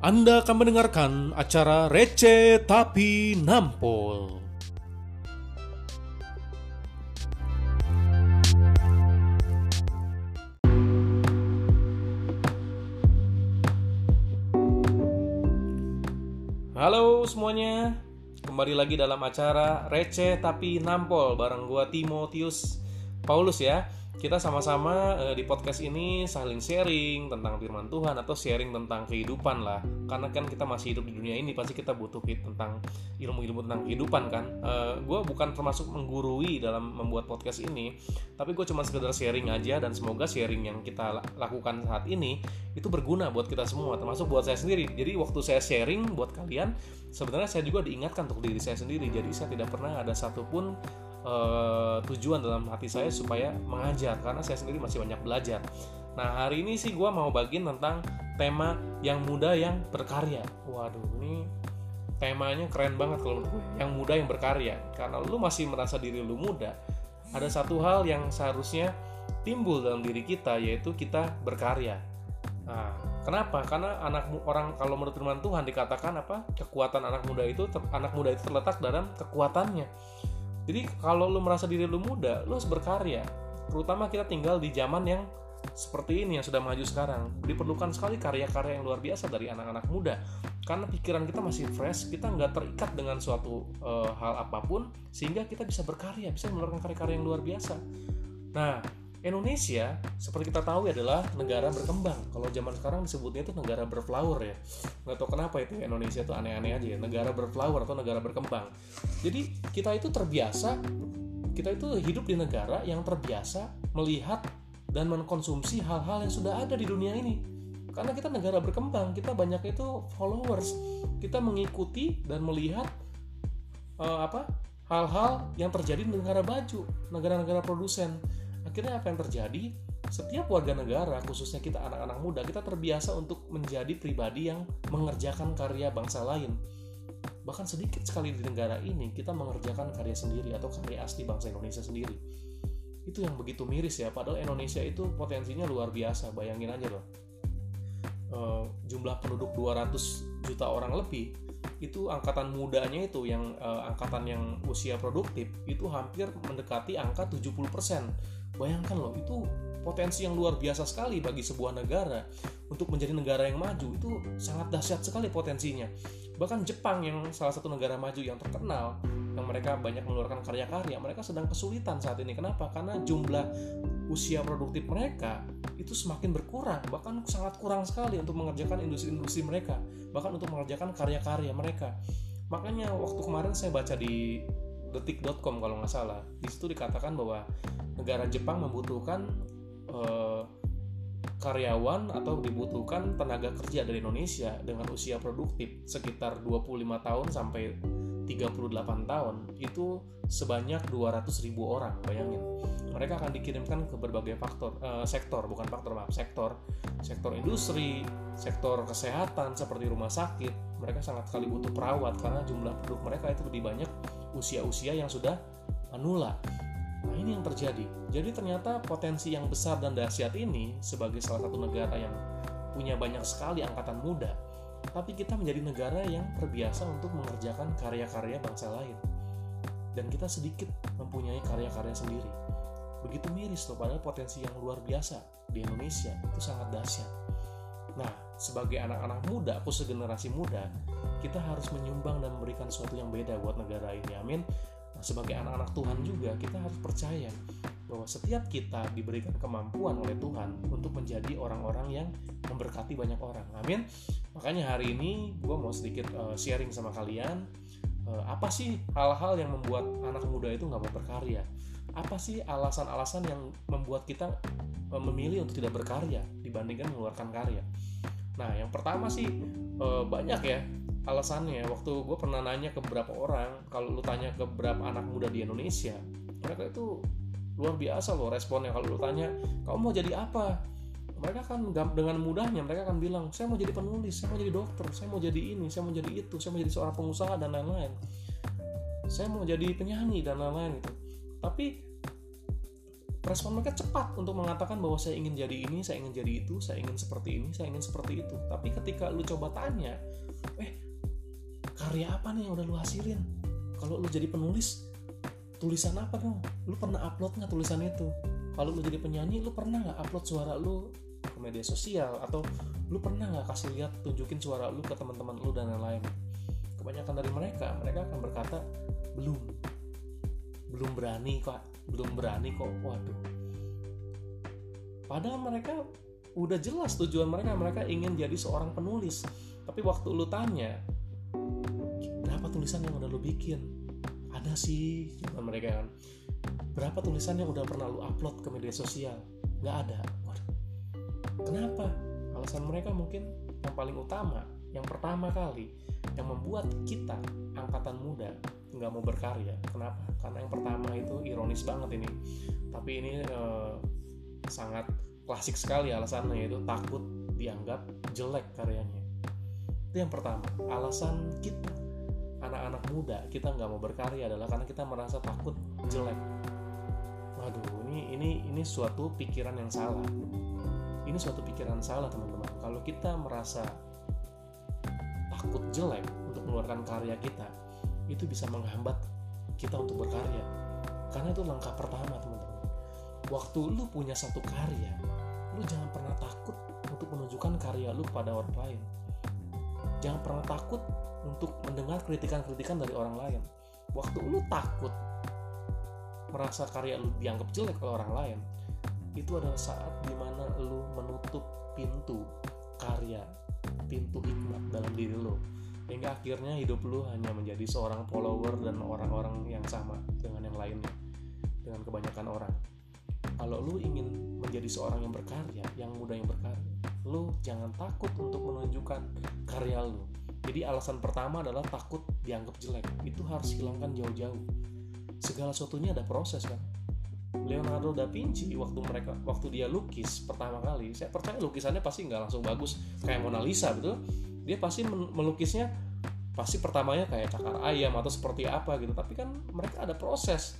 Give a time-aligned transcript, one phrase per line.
[0.00, 4.40] Anda akan mendengarkan acara Receh Tapi Nampol.
[16.72, 17.92] Halo semuanya,
[18.40, 22.80] kembali lagi dalam acara Receh Tapi Nampol bareng gua Timotius
[23.20, 23.84] Paulus ya
[24.20, 29.64] kita sama-sama uh, di podcast ini saling sharing tentang firman Tuhan atau sharing tentang kehidupan
[29.64, 29.80] lah.
[30.04, 32.84] Karena kan kita masih hidup di dunia ini pasti kita butuh tentang
[33.16, 34.44] ilmu-ilmu tentang kehidupan kan.
[34.60, 37.96] Uh, gue bukan termasuk menggurui dalam membuat podcast ini
[38.36, 42.44] tapi gue cuma sekedar sharing aja dan semoga sharing yang kita lakukan saat ini
[42.76, 44.84] itu berguna buat kita semua termasuk buat saya sendiri.
[44.92, 46.76] Jadi waktu saya sharing buat kalian
[47.08, 49.08] sebenarnya saya juga diingatkan untuk diri saya sendiri.
[49.08, 50.76] Jadi saya tidak pernah ada satupun
[51.24, 55.60] uh, tujuan dalam hati saya supaya mengajar karena saya sendiri masih banyak belajar.
[56.16, 58.02] Nah hari ini sih gue mau bagiin tentang
[58.36, 60.42] tema yang muda yang berkarya.
[60.68, 61.44] Waduh ini
[62.20, 63.62] temanya keren banget kalau menurut gue.
[63.80, 64.76] Yang muda yang berkarya.
[64.96, 66.76] Karena lu masih merasa diri lu muda,
[67.32, 68.92] ada satu hal yang seharusnya
[69.46, 71.96] timbul dalam diri kita yaitu kita berkarya.
[72.68, 72.92] Nah,
[73.24, 73.66] kenapa?
[73.66, 76.44] Karena anak orang kalau menurut firman Tuhan dikatakan apa?
[76.54, 79.88] Kekuatan anak muda itu anak muda itu terletak dalam kekuatannya
[80.70, 83.26] jadi kalau lu merasa diri lu muda lu harus berkarya.
[83.66, 85.22] Terutama kita tinggal di zaman yang
[85.74, 87.34] seperti ini yang sudah maju sekarang.
[87.42, 90.22] Diperlukan sekali karya-karya yang luar biasa dari anak-anak muda.
[90.62, 95.42] Karena pikiran kita masih fresh kita nggak terikat dengan suatu uh, hal apa pun sehingga
[95.50, 97.74] kita bisa berkarya bisa mengeluarkan karya-karya yang luar biasa.
[98.54, 98.78] Nah
[99.20, 102.16] Indonesia seperti kita tahu adalah negara berkembang.
[102.32, 104.56] Kalau zaman sekarang disebutnya itu negara berflower ya.
[105.04, 106.96] Nggak tahu kenapa itu Indonesia itu aneh-aneh aja ya.
[106.96, 108.72] Negara berflower atau negara berkembang.
[109.20, 110.80] Jadi kita itu terbiasa,
[111.52, 114.40] kita itu hidup di negara yang terbiasa melihat
[114.88, 117.44] dan mengkonsumsi hal-hal yang sudah ada di dunia ini.
[117.92, 120.72] Karena kita negara berkembang, kita banyak itu followers.
[121.20, 122.88] Kita mengikuti dan melihat
[124.00, 124.48] uh, apa
[124.88, 128.16] hal-hal yang terjadi di negara baju, negara-negara produsen
[128.66, 129.62] akhirnya apa yang terjadi?
[130.10, 135.92] Setiap warga negara khususnya kita anak-anak muda kita terbiasa untuk menjadi pribadi yang mengerjakan karya
[135.92, 136.56] bangsa lain.
[137.44, 141.84] Bahkan sedikit sekali di negara ini kita mengerjakan karya sendiri atau karya asli bangsa Indonesia
[141.84, 142.16] sendiri.
[143.06, 147.04] Itu yang begitu miris ya padahal Indonesia itu potensinya luar biasa bayangin aja loh.
[148.30, 151.34] Uh, jumlah penduduk 200 juta orang lebih
[151.80, 158.39] itu angkatan mudanya itu yang uh, angkatan yang usia produktif itu hampir mendekati angka 70%
[158.60, 159.40] Bayangkan loh, itu
[159.80, 162.28] potensi yang luar biasa sekali bagi sebuah negara
[162.68, 165.88] untuk menjadi negara yang maju itu sangat dahsyat sekali potensinya.
[166.36, 169.00] Bahkan Jepang yang salah satu negara maju yang terkenal
[169.32, 172.36] yang mereka banyak mengeluarkan karya-karya, mereka sedang kesulitan saat ini.
[172.36, 172.68] Kenapa?
[172.68, 173.46] Karena jumlah
[174.12, 175.40] usia produktif mereka
[175.80, 179.80] itu semakin berkurang, bahkan sangat kurang sekali untuk mengerjakan industri-industri mereka,
[180.12, 181.96] bahkan untuk mengerjakan karya-karya mereka.
[182.50, 184.42] Makanya waktu kemarin saya baca di
[184.92, 186.20] detik.com kalau nggak salah.
[186.38, 187.46] Di situ dikatakan bahwa
[187.96, 189.26] negara Jepang membutuhkan
[189.90, 190.42] uh,
[191.40, 197.62] karyawan atau dibutuhkan tenaga kerja dari Indonesia dengan usia produktif sekitar 25 tahun sampai
[198.28, 199.34] 38 tahun.
[199.56, 202.42] Itu sebanyak 200 ribu orang bayangin.
[202.94, 206.58] Mereka akan dikirimkan ke berbagai faktor uh, sektor bukan faktor maaf sektor
[207.00, 208.04] sektor industri
[208.36, 210.80] sektor kesehatan seperti rumah sakit.
[210.80, 213.90] Mereka sangat sekali butuh perawat karena jumlah penduduk mereka itu lebih banyak
[214.36, 215.34] usia-usia yang sudah
[215.90, 216.38] manula
[217.00, 217.84] Nah ini yang terjadi.
[218.12, 222.12] Jadi ternyata potensi yang besar dan dahsyat ini sebagai salah satu negara yang
[222.76, 224.30] punya banyak sekali angkatan muda,
[224.92, 228.96] tapi kita menjadi negara yang terbiasa untuk mengerjakan karya-karya bangsa lain.
[229.96, 230.70] Dan kita sedikit
[231.00, 232.30] mempunyai karya-karya sendiri.
[233.00, 237.10] Begitu miris loh, padahal potensi yang luar biasa di Indonesia itu sangat dahsyat.
[237.98, 240.68] Nah, sebagai anak-anak muda, aku segenerasi muda,
[241.20, 244.12] kita harus menyumbang dan memberikan sesuatu yang beda buat negara ini.
[244.18, 244.40] Amin.
[244.96, 247.30] Nah, sebagai anak-anak Tuhan juga kita harus percaya
[247.90, 252.08] bahwa setiap kita diberikan kemampuan oleh Tuhan untuk menjadi orang-orang yang
[252.46, 253.42] memberkati banyak orang.
[253.58, 253.82] Amin.
[254.38, 257.42] Makanya hari ini gue mau sedikit uh, sharing sama kalian
[258.06, 261.42] uh, apa sih hal-hal yang membuat anak muda itu nggak mau berkarya?
[261.98, 264.30] Apa sih alasan-alasan yang membuat kita
[264.94, 267.62] uh, memilih untuk tidak berkarya dibandingkan mengeluarkan karya?
[268.38, 269.28] Nah, yang pertama sih
[269.80, 270.60] banyak ya
[271.08, 275.32] alasannya waktu gue pernah nanya ke beberapa orang kalau lu tanya ke beberapa anak muda
[275.32, 275.96] di Indonesia
[276.44, 277.00] mereka itu
[277.60, 278.72] luar biasa loh responnya.
[278.72, 279.28] Kalau lu tanya
[279.68, 280.64] kamu mau jadi apa?
[281.20, 281.60] Mereka kan
[281.92, 285.20] dengan mudahnya mereka akan bilang saya mau jadi penulis saya mau jadi dokter saya mau
[285.20, 287.92] jadi ini saya mau jadi itu saya mau jadi seorang pengusaha dan lain-lain.
[289.04, 290.92] Saya mau jadi penyanyi dan lain-lain gitu.
[291.44, 291.64] Tapi
[293.20, 296.80] respon mereka cepat untuk mengatakan bahwa saya ingin jadi ini, saya ingin jadi itu, saya
[296.80, 298.36] ingin seperti ini, saya ingin seperti itu.
[298.48, 300.00] Tapi ketika lu coba tanya,
[300.56, 300.89] eh
[301.90, 303.18] karya apa nih yang udah lu hasilin?
[303.82, 304.86] Kalau lu jadi penulis,
[305.58, 306.38] tulisan apa dong?
[306.70, 308.06] Lu pernah upload nggak tulisan itu?
[308.54, 312.46] Kalau lu jadi penyanyi, lu pernah nggak upload suara lu ke media sosial atau
[312.86, 316.02] lu pernah nggak kasih lihat tunjukin suara lu ke teman-teman lu dan lain-lain?
[316.78, 318.58] Kebanyakan dari mereka, mereka akan berkata
[319.18, 319.36] belum,
[320.70, 321.60] belum berani kok
[321.90, 323.18] belum berani kok waduh
[325.10, 325.74] padahal mereka
[326.38, 329.26] udah jelas tujuan mereka mereka ingin jadi seorang penulis
[329.66, 330.78] tapi waktu lu tanya
[332.60, 333.60] tulisan yang udah lu bikin?
[334.36, 335.88] Ada sih jawaban mereka kan.
[336.76, 339.16] Berapa tulisan yang udah pernah lu upload ke media sosial?
[339.64, 340.04] Nggak ada.
[340.28, 340.46] Waduh.
[341.48, 341.88] Kenapa?
[342.36, 343.24] Alasan mereka mungkin
[343.64, 344.44] yang paling utama
[344.76, 345.72] yang pertama kali
[346.20, 347.16] yang membuat kita
[347.56, 348.28] angkatan muda
[348.76, 349.56] nggak mau berkarya.
[349.72, 350.04] Kenapa?
[350.20, 352.10] Karena yang pertama itu ironis banget ini.
[352.76, 353.72] Tapi ini eh,
[354.52, 354.84] sangat
[355.24, 357.00] klasik sekali alasannya yaitu takut
[357.40, 359.00] dianggap jelek karyanya.
[359.90, 360.44] Itu yang pertama.
[360.68, 361.79] Alasan kita
[362.50, 365.54] anak-anak muda kita nggak mau berkarya adalah karena kita merasa takut
[365.86, 366.18] jelek.
[367.38, 370.02] Waduh ini ini ini suatu pikiran yang salah.
[371.06, 372.50] Ini suatu pikiran salah teman-teman.
[372.60, 373.62] Kalau kita merasa
[375.30, 377.48] takut jelek untuk mengeluarkan karya kita
[378.10, 378.98] itu bisa menghambat
[379.54, 380.44] kita untuk berkarya.
[381.14, 382.58] Karena itu langkah pertama teman-teman.
[383.30, 384.90] Waktu lu punya satu karya
[385.60, 386.56] lu jangan pernah takut
[386.88, 388.80] untuk menunjukkan karya lu pada orang lain
[390.00, 390.82] jangan pernah takut
[391.24, 393.42] untuk mendengar kritikan-kritikan dari orang lain.
[393.92, 394.92] Waktu lu takut
[396.30, 398.38] merasa karya lu dianggap jelek oleh orang lain
[399.18, 401.42] itu adalah saat di mana lu menutup
[401.74, 402.22] pintu
[402.78, 403.18] karya
[403.90, 405.34] pintu hikmat dalam diri lu.
[405.90, 410.92] Hingga akhirnya hidup lu hanya menjadi seorang follower dan orang-orang yang sama dengan yang lainnya
[411.66, 412.54] dengan kebanyakan orang.
[413.34, 416.79] Kalau lu ingin menjadi seorang yang berkarya yang muda yang berkarya
[417.10, 419.00] lu jangan takut untuk menunjukkan
[419.50, 420.06] karya lu.
[420.46, 422.86] Jadi alasan pertama adalah takut dianggap jelek.
[423.02, 424.40] Itu harus hilangkan jauh-jauh.
[425.20, 426.56] Segala sesuatunya ada proses kan?
[427.46, 432.26] Leonardo da Vinci waktu mereka waktu dia lukis pertama kali saya percaya lukisannya pasti nggak
[432.26, 434.02] langsung bagus kayak Mona Lisa gitu
[434.42, 435.70] dia pasti melukisnya
[436.34, 438.96] pasti pertamanya kayak cakar ayam atau seperti apa gitu.
[438.96, 440.56] Tapi kan mereka ada proses.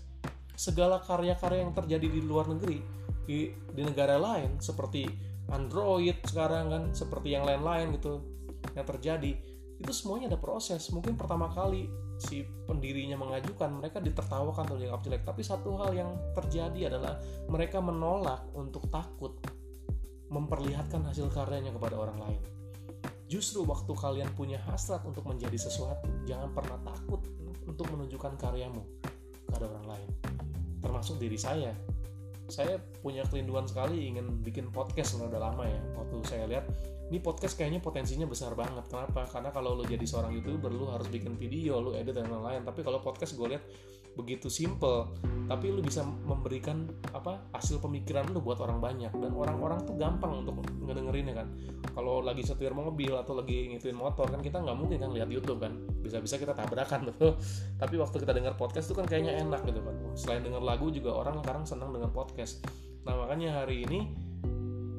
[0.52, 2.84] Segala karya-karya yang terjadi di luar negeri
[3.24, 5.08] di, di negara lain seperti
[5.50, 8.22] Android sekarang kan seperti yang lain-lain gitu
[8.76, 9.32] yang terjadi
[9.80, 11.88] itu semuanya ada proses mungkin pertama kali
[12.20, 17.16] si pendirinya mengajukan mereka ditertawakan atau dianggap jelek tapi satu hal yang terjadi adalah
[17.48, 19.40] mereka menolak untuk takut
[20.28, 22.40] memperlihatkan hasil karyanya kepada orang lain
[23.30, 27.22] Justru waktu kalian punya hasrat untuk menjadi sesuatu, jangan pernah takut
[27.62, 28.82] untuk menunjukkan karyamu
[29.46, 30.08] kepada orang lain.
[30.82, 31.70] Termasuk diri saya.
[32.50, 35.80] Saya punya kerinduan sekali ingin bikin podcast udah lama ya.
[35.94, 36.66] Waktu saya lihat
[37.10, 38.86] ini podcast kayaknya potensinya besar banget.
[38.86, 39.26] Kenapa?
[39.26, 42.62] Karena kalau lo jadi seorang youtuber, lo harus bikin video, lo edit dan lain-lain.
[42.62, 43.64] Tapi kalau podcast gue lihat
[44.18, 45.06] begitu simple
[45.46, 50.42] tapi lu bisa memberikan apa hasil pemikiran lu buat orang banyak dan orang-orang tuh gampang
[50.42, 51.48] untuk ngedengerinnya kan
[51.94, 55.62] kalau lagi setir mobil atau lagi ngituin motor kan kita nggak mungkin kan lihat YouTube
[55.62, 57.38] kan bisa-bisa kita tabrakan betul
[57.78, 61.14] tapi waktu kita dengar podcast tuh kan kayaknya enak gitu kan selain dengar lagu juga
[61.14, 62.62] orang sekarang senang dengan podcast
[63.06, 64.29] nah makanya hari ini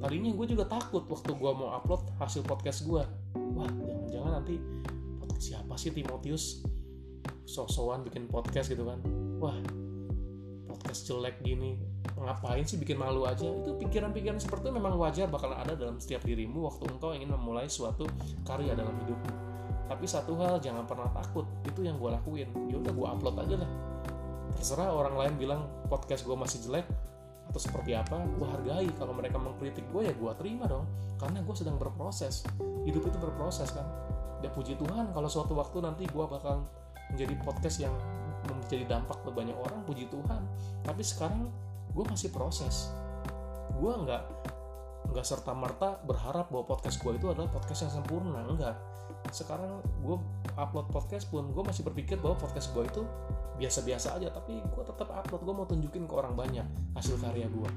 [0.02, 3.06] tadinya gue juga takut waktu gue mau upload hasil podcast gue
[3.54, 4.58] wah jangan-jangan nanti
[5.42, 6.62] siapa sih Timotius?
[7.50, 9.02] Sok-sokan bikin podcast gitu kan.
[9.42, 9.58] Wah
[10.70, 11.82] podcast jelek gini
[12.22, 13.50] ngapain sih bikin malu aja?
[13.50, 17.66] Itu pikiran-pikiran seperti itu memang wajar bakal ada dalam setiap dirimu waktu engkau ingin memulai
[17.66, 18.06] suatu
[18.46, 19.34] karya dalam hidupmu.
[19.90, 21.50] Tapi satu hal jangan pernah takut.
[21.66, 22.48] Itu yang gue lakuin.
[22.70, 23.72] Ya udah gue upload aja lah.
[24.56, 26.86] Terserah orang lain bilang podcast gue masih jelek
[27.52, 28.88] atau seperti apa gue hargai.
[28.96, 30.88] Kalau mereka mengkritik gue ya gue terima dong.
[31.20, 32.48] Karena gue sedang berproses.
[32.88, 33.84] Hidup itu berproses kan?
[34.40, 36.64] Ya puji Tuhan kalau suatu waktu nanti gue bakal
[37.12, 37.94] menjadi podcast yang
[38.48, 40.48] menjadi dampak ke banyak orang puji Tuhan.
[40.82, 41.52] Tapi sekarang
[41.92, 42.90] gue masih proses.
[43.76, 44.24] Gue nggak
[45.12, 48.48] nggak serta merta berharap bahwa podcast gue itu adalah podcast yang sempurna.
[48.48, 48.80] Enggak
[49.32, 50.18] sekarang gue
[50.56, 53.02] upload podcast pun gue masih berpikir bahwa podcast gue itu
[53.58, 57.70] biasa-biasa aja tapi gue tetap upload gue mau tunjukin ke orang banyak hasil karya gue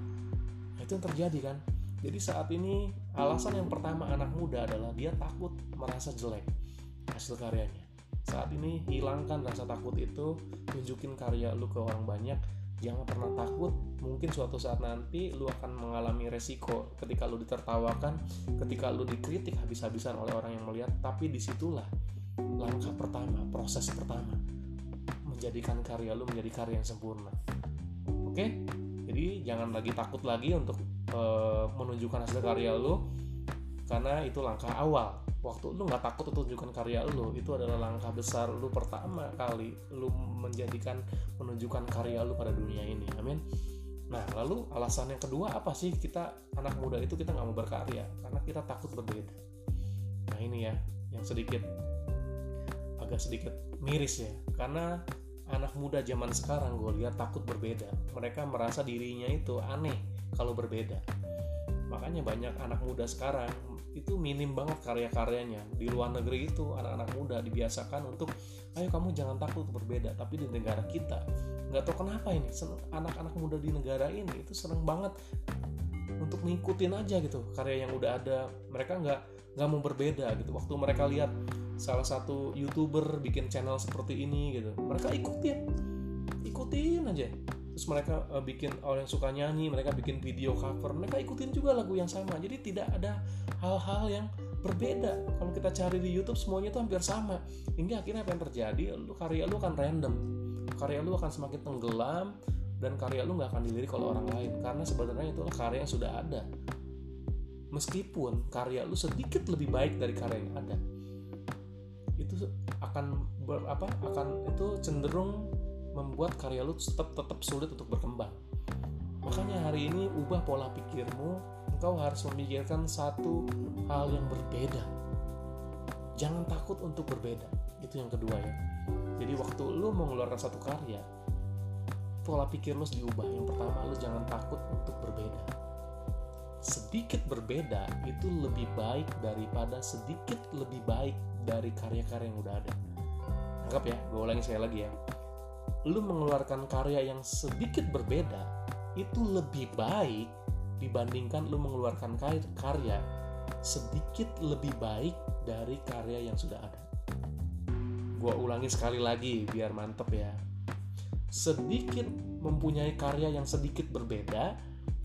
[0.76, 1.56] nah, itu yang terjadi kan.
[2.04, 6.44] Jadi saat ini alasan yang pertama anak muda adalah dia takut merasa jelek
[7.08, 7.80] hasil karyanya.
[8.28, 10.36] Saat ini hilangkan rasa takut itu
[10.68, 12.36] tunjukin karya lu ke orang banyak
[12.84, 13.72] jangan pernah takut
[14.04, 18.20] mungkin suatu saat nanti lu akan mengalami resiko ketika lu ditertawakan
[18.60, 20.92] ketika lu dikritik habis-habisan oleh orang yang melihat.
[21.00, 21.88] Tapi di situlah
[22.36, 24.36] langkah pertama proses pertama
[25.24, 27.32] menjadikan karya lu menjadi karya yang sempurna.
[28.28, 28.68] Oke?
[29.08, 30.76] Jadi jangan lagi takut lagi untuk
[31.16, 33.08] uh, menunjukkan hasil karya lu
[33.88, 38.08] karena itu langkah awal waktu lu nggak takut untuk tunjukkan karya lu itu adalah langkah
[38.16, 40.08] besar lu pertama kali lu
[40.40, 41.04] menjadikan
[41.36, 43.04] menunjukkan karya lu pada dunia ini.
[43.20, 43.44] Amin.
[44.08, 48.08] Nah lalu alasan yang kedua apa sih kita anak muda itu kita nggak mau berkarya?
[48.24, 49.36] Karena kita takut berbeda.
[50.32, 50.74] Nah ini ya
[51.12, 51.60] yang sedikit
[53.04, 53.52] agak sedikit
[53.84, 54.32] miris ya.
[54.56, 54.96] Karena
[55.52, 57.86] anak muda zaman sekarang gue lihat takut berbeda.
[58.16, 59.96] Mereka merasa dirinya itu aneh
[60.32, 60.96] kalau berbeda.
[61.92, 63.52] Makanya banyak anak muda sekarang
[63.94, 65.62] itu minim banget karya-karyanya.
[65.78, 68.34] Di luar negeri itu anak-anak muda dibiasakan untuk
[68.74, 71.22] ayo kamu jangan takut berbeda tapi di negara kita.
[71.70, 72.50] Nggak tahu kenapa ini
[72.90, 75.14] anak-anak muda di negara ini itu seneng banget
[76.18, 78.38] untuk ngikutin aja gitu karya yang udah ada.
[78.74, 79.20] Mereka nggak
[79.54, 80.50] nggak mau berbeda gitu.
[80.50, 81.30] Waktu mereka lihat
[81.74, 85.66] salah satu youtuber bikin channel seperti ini gitu mereka ikutin
[86.46, 87.26] ikutin aja
[87.74, 91.74] terus mereka uh, bikin orang yang suka nyanyi mereka bikin video cover mereka ikutin juga
[91.74, 92.38] lagu yang sama.
[92.38, 93.18] Jadi tidak ada
[93.58, 94.26] hal-hal yang
[94.62, 95.12] berbeda.
[95.42, 97.42] Kalau kita cari di YouTube semuanya itu hampir sama.
[97.74, 98.84] Hingga akhirnya apa yang terjadi?
[98.94, 100.14] Lu karya lu akan random.
[100.78, 102.26] Karya lu akan semakin tenggelam
[102.78, 104.50] dan karya lu nggak akan dilirik oleh orang lain.
[104.62, 106.40] Karena sebenarnya itu karya yang sudah ada.
[107.74, 110.76] Meskipun karya lu sedikit lebih baik dari karya yang ada.
[112.22, 112.46] Itu
[112.80, 113.04] akan
[113.66, 115.50] apa akan itu cenderung
[115.94, 118.34] membuat karya lu tetap tetap sulit untuk berkembang.
[119.24, 121.40] Makanya hari ini ubah pola pikirmu
[121.78, 123.46] engkau harus memikirkan satu
[123.88, 124.82] hal yang berbeda.
[126.20, 127.48] Jangan takut untuk berbeda.
[127.80, 128.52] Itu yang kedua ya.
[129.22, 131.00] Jadi waktu lu mengeluarkan satu karya
[132.26, 133.24] pola pikir lu diubah.
[133.24, 135.40] Yang pertama lu jangan takut untuk berbeda.
[136.64, 142.72] Sedikit berbeda itu lebih baik daripada sedikit lebih baik dari karya-karya yang udah ada.
[143.68, 145.03] Anggap ya gue ulangi sekali lagi ya
[145.84, 150.28] lu mengeluarkan karya yang sedikit berbeda itu lebih baik
[150.80, 152.16] dibandingkan lu mengeluarkan
[152.56, 152.98] karya
[153.60, 155.12] sedikit lebih baik
[155.44, 156.80] dari karya yang sudah ada
[158.16, 160.32] gue ulangi sekali lagi biar mantep ya
[161.28, 162.08] sedikit
[162.40, 164.56] mempunyai karya yang sedikit berbeda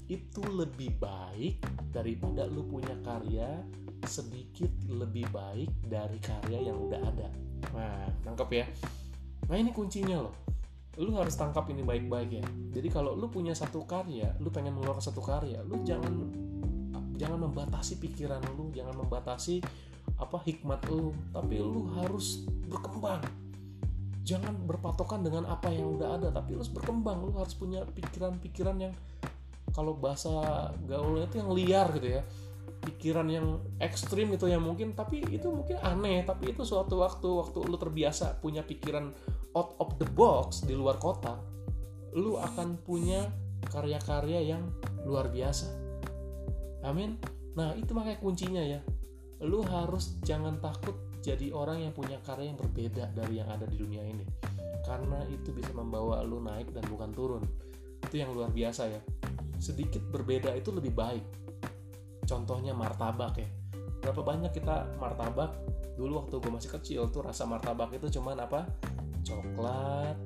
[0.09, 1.61] itu lebih baik
[1.93, 3.61] daripada lu punya karya
[4.07, 7.29] sedikit lebih baik dari karya yang udah ada.
[7.75, 8.65] Nah, tangkap ya.
[9.51, 10.35] Nah, ini kuncinya loh.
[10.99, 12.45] Lu harus tangkap ini baik-baik ya.
[12.75, 16.11] Jadi kalau lu punya satu karya, lu pengen mengeluarkan satu karya, lu jangan
[17.15, 19.63] jangan membatasi pikiran lu, jangan membatasi
[20.19, 23.23] apa hikmat lu, tapi lu harus berkembang.
[24.27, 27.23] Jangan berpatokan dengan apa yang udah ada, tapi lu harus berkembang.
[27.23, 28.93] Lu harus punya pikiran-pikiran yang
[29.71, 30.29] kalau bahasa
[30.83, 32.23] gaulnya itu yang liar gitu ya
[32.79, 37.59] pikiran yang ekstrim gitu ya mungkin tapi itu mungkin aneh tapi itu suatu waktu waktu
[37.67, 39.11] lu terbiasa punya pikiran
[39.57, 41.37] out of the box di luar kota
[42.13, 43.29] lu akan punya
[43.69, 44.63] karya-karya yang
[45.05, 45.69] luar biasa.
[46.81, 47.19] Amin.
[47.53, 48.81] Nah itu makanya kuncinya ya.
[49.45, 53.77] Lu harus jangan takut jadi orang yang punya karya yang berbeda dari yang ada di
[53.77, 54.25] dunia ini.
[54.83, 57.43] Karena itu bisa membawa lu naik dan bukan turun.
[57.99, 59.01] Itu yang luar biasa ya.
[59.59, 61.25] Sedikit berbeda itu lebih baik.
[62.25, 63.49] Contohnya martabak ya.
[63.99, 65.51] Berapa banyak kita martabak?
[65.99, 68.63] Dulu waktu gue masih kecil tuh rasa martabak itu cuman apa
[69.29, 70.17] coklat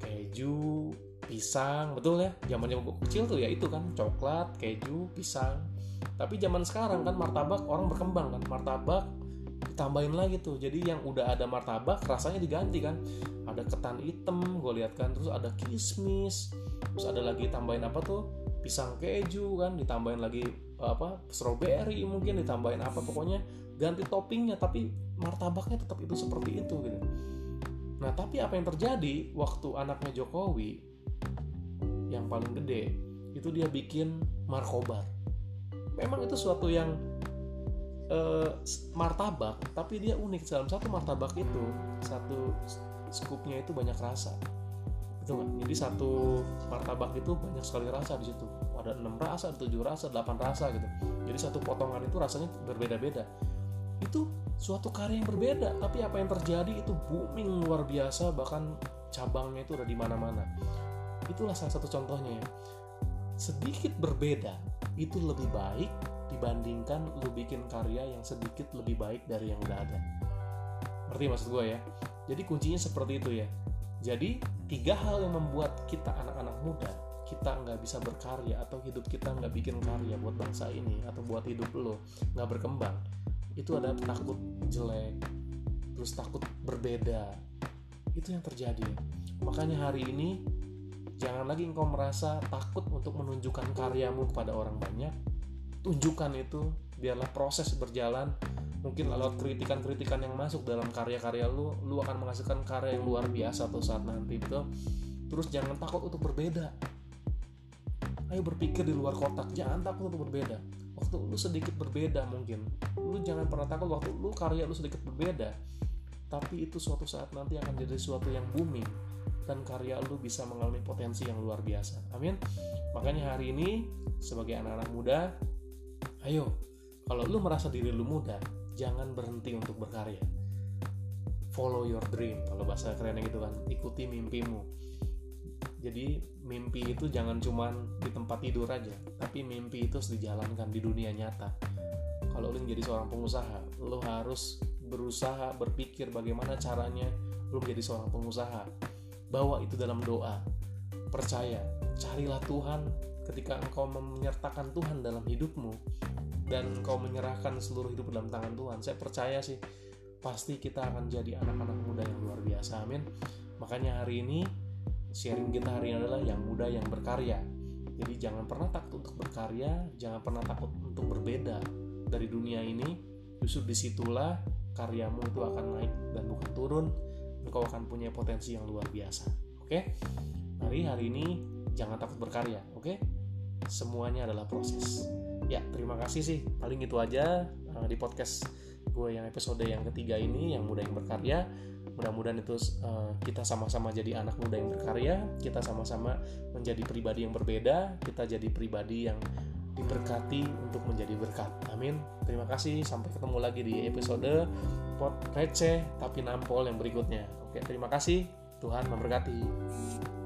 [0.00, 0.88] keju
[1.28, 2.32] pisang betul ya?
[2.48, 5.60] Zamannya gue kecil tuh ya itu kan coklat keju pisang.
[6.16, 9.04] Tapi zaman sekarang kan martabak orang berkembang kan martabak
[9.68, 10.56] ditambahin lagi tuh.
[10.56, 12.96] Jadi yang udah ada martabak rasanya diganti kan.
[13.44, 16.52] Ada ketan hitam gue lihat kan terus ada kismis
[16.92, 18.24] terus ada lagi tambahin apa tuh?
[18.64, 20.44] Pisang keju kan ditambahin lagi
[20.80, 23.04] apa strawberry mungkin ditambahin apa.
[23.04, 23.44] Pokoknya
[23.78, 26.98] ganti toppingnya tapi martabaknya tetap itu seperti itu gitu
[27.98, 30.78] nah tapi apa yang terjadi waktu anaknya Jokowi
[32.08, 32.94] yang paling gede
[33.36, 34.18] itu dia bikin
[34.50, 35.06] markobar.
[35.94, 36.94] Memang itu suatu yang
[38.10, 38.58] uh,
[38.96, 40.42] martabak tapi dia unik.
[40.48, 41.62] Dalam satu martabak itu
[42.02, 42.54] satu
[43.12, 44.34] skupnya itu banyak rasa.
[45.22, 48.46] Itu kan jadi satu martabak itu banyak sekali rasa di situ.
[48.78, 50.86] Ada enam rasa, tujuh rasa, delapan rasa gitu.
[51.28, 53.26] Jadi satu potongan itu rasanya berbeda-beda.
[53.98, 58.74] Itu suatu karya yang berbeda, tapi apa yang terjadi itu booming luar biasa, bahkan
[59.14, 60.44] cabangnya itu ada di mana-mana.
[61.26, 62.46] Itulah salah satu contohnya ya.
[63.38, 64.58] Sedikit berbeda
[64.98, 65.90] itu lebih baik
[66.28, 69.98] dibandingkan lu bikin karya yang sedikit lebih baik dari yang udah ada.
[71.10, 71.78] Ngerti maksud gue ya?
[72.28, 73.46] Jadi kuncinya seperti itu ya.
[74.02, 76.92] Jadi tiga hal yang membuat kita anak-anak muda
[77.28, 81.44] kita nggak bisa berkarya atau hidup kita nggak bikin karya buat bangsa ini atau buat
[81.44, 82.00] hidup lo
[82.32, 82.96] nggak berkembang
[83.58, 84.38] itu ada takut
[84.70, 85.18] jelek
[85.98, 87.34] terus takut berbeda
[88.14, 88.86] itu yang terjadi
[89.42, 90.46] makanya hari ini
[91.18, 95.10] Jangan lagi engkau merasa takut untuk menunjukkan karyamu kepada orang banyak.
[95.82, 98.30] Tunjukkan itu, biarlah proses berjalan.
[98.86, 103.66] Mungkin lewat kritikan-kritikan yang masuk dalam karya-karya lu, lu akan menghasilkan karya yang luar biasa
[103.66, 104.70] tuh saat nanti, betul?
[105.26, 106.70] Terus jangan takut untuk berbeda.
[108.30, 110.62] Ayo berpikir di luar kotak, jangan takut untuk berbeda.
[110.94, 112.62] Waktu lu sedikit berbeda mungkin,
[113.08, 115.50] lu jangan pernah takut waktu lu karya lu sedikit berbeda.
[116.28, 118.84] Tapi itu suatu saat nanti akan jadi sesuatu yang booming
[119.48, 122.12] dan karya lu bisa mengalami potensi yang luar biasa.
[122.12, 122.36] Amin.
[122.92, 123.88] Makanya hari ini
[124.20, 125.18] sebagai anak-anak muda,
[126.28, 126.52] ayo
[127.08, 128.36] kalau lu merasa diri lu muda,
[128.76, 130.20] jangan berhenti untuk berkarya.
[131.48, 134.60] Follow your dream kalau bahasa kerennya gitu kan, ikuti mimpimu.
[135.80, 140.84] Jadi mimpi itu jangan cuman di tempat tidur aja, tapi mimpi itu harus dijalankan di
[140.84, 141.77] dunia nyata.
[142.38, 147.10] Kalau lu menjadi seorang pengusaha, lu harus berusaha berpikir bagaimana caranya
[147.50, 148.62] lu menjadi seorang pengusaha.
[149.26, 150.38] Bawa itu dalam doa.
[151.10, 151.58] Percaya
[151.98, 152.86] carilah Tuhan
[153.26, 155.74] ketika engkau menyertakan Tuhan dalam hidupmu
[156.46, 158.78] dan engkau menyerahkan seluruh hidup dalam tangan Tuhan.
[158.86, 159.58] Saya percaya sih
[160.22, 162.86] pasti kita akan jadi anak-anak muda yang luar biasa.
[162.86, 163.02] Amin.
[163.58, 164.46] Makanya hari ini
[165.10, 167.42] sharing kita hari ini adalah yang muda yang berkarya.
[167.98, 172.98] Jadi jangan pernah takut untuk berkarya jangan pernah takut untuk berbeda dari dunia ini
[173.44, 174.40] justru di situlah
[174.74, 176.86] karyamu itu akan naik dan bukan turun
[177.46, 179.30] engkau akan punya potensi yang luar biasa.
[179.64, 179.96] Oke,
[180.60, 181.26] mari hari ini
[181.72, 182.60] jangan takut berkarya.
[182.76, 183.00] Oke,
[183.70, 185.06] semuanya adalah proses.
[185.48, 186.38] Ya, terima kasih sih.
[186.60, 188.44] Paling itu aja uh, di podcast
[188.88, 191.48] gue yang episode yang ketiga ini yang muda yang berkarya.
[191.98, 195.14] Mudah-mudahan itu uh, kita sama-sama jadi anak muda yang berkarya.
[195.40, 196.20] Kita sama-sama
[196.52, 197.98] menjadi pribadi yang berbeda.
[198.04, 199.18] Kita jadi pribadi yang
[199.78, 201.50] diberkati untuk menjadi berkat.
[201.70, 202.02] Amin.
[202.26, 202.82] Terima kasih.
[202.82, 204.50] Sampai ketemu lagi di episode
[204.98, 207.24] pot receh tapi nampol yang berikutnya.
[207.48, 208.26] Oke, terima kasih.
[208.58, 210.17] Tuhan memberkati.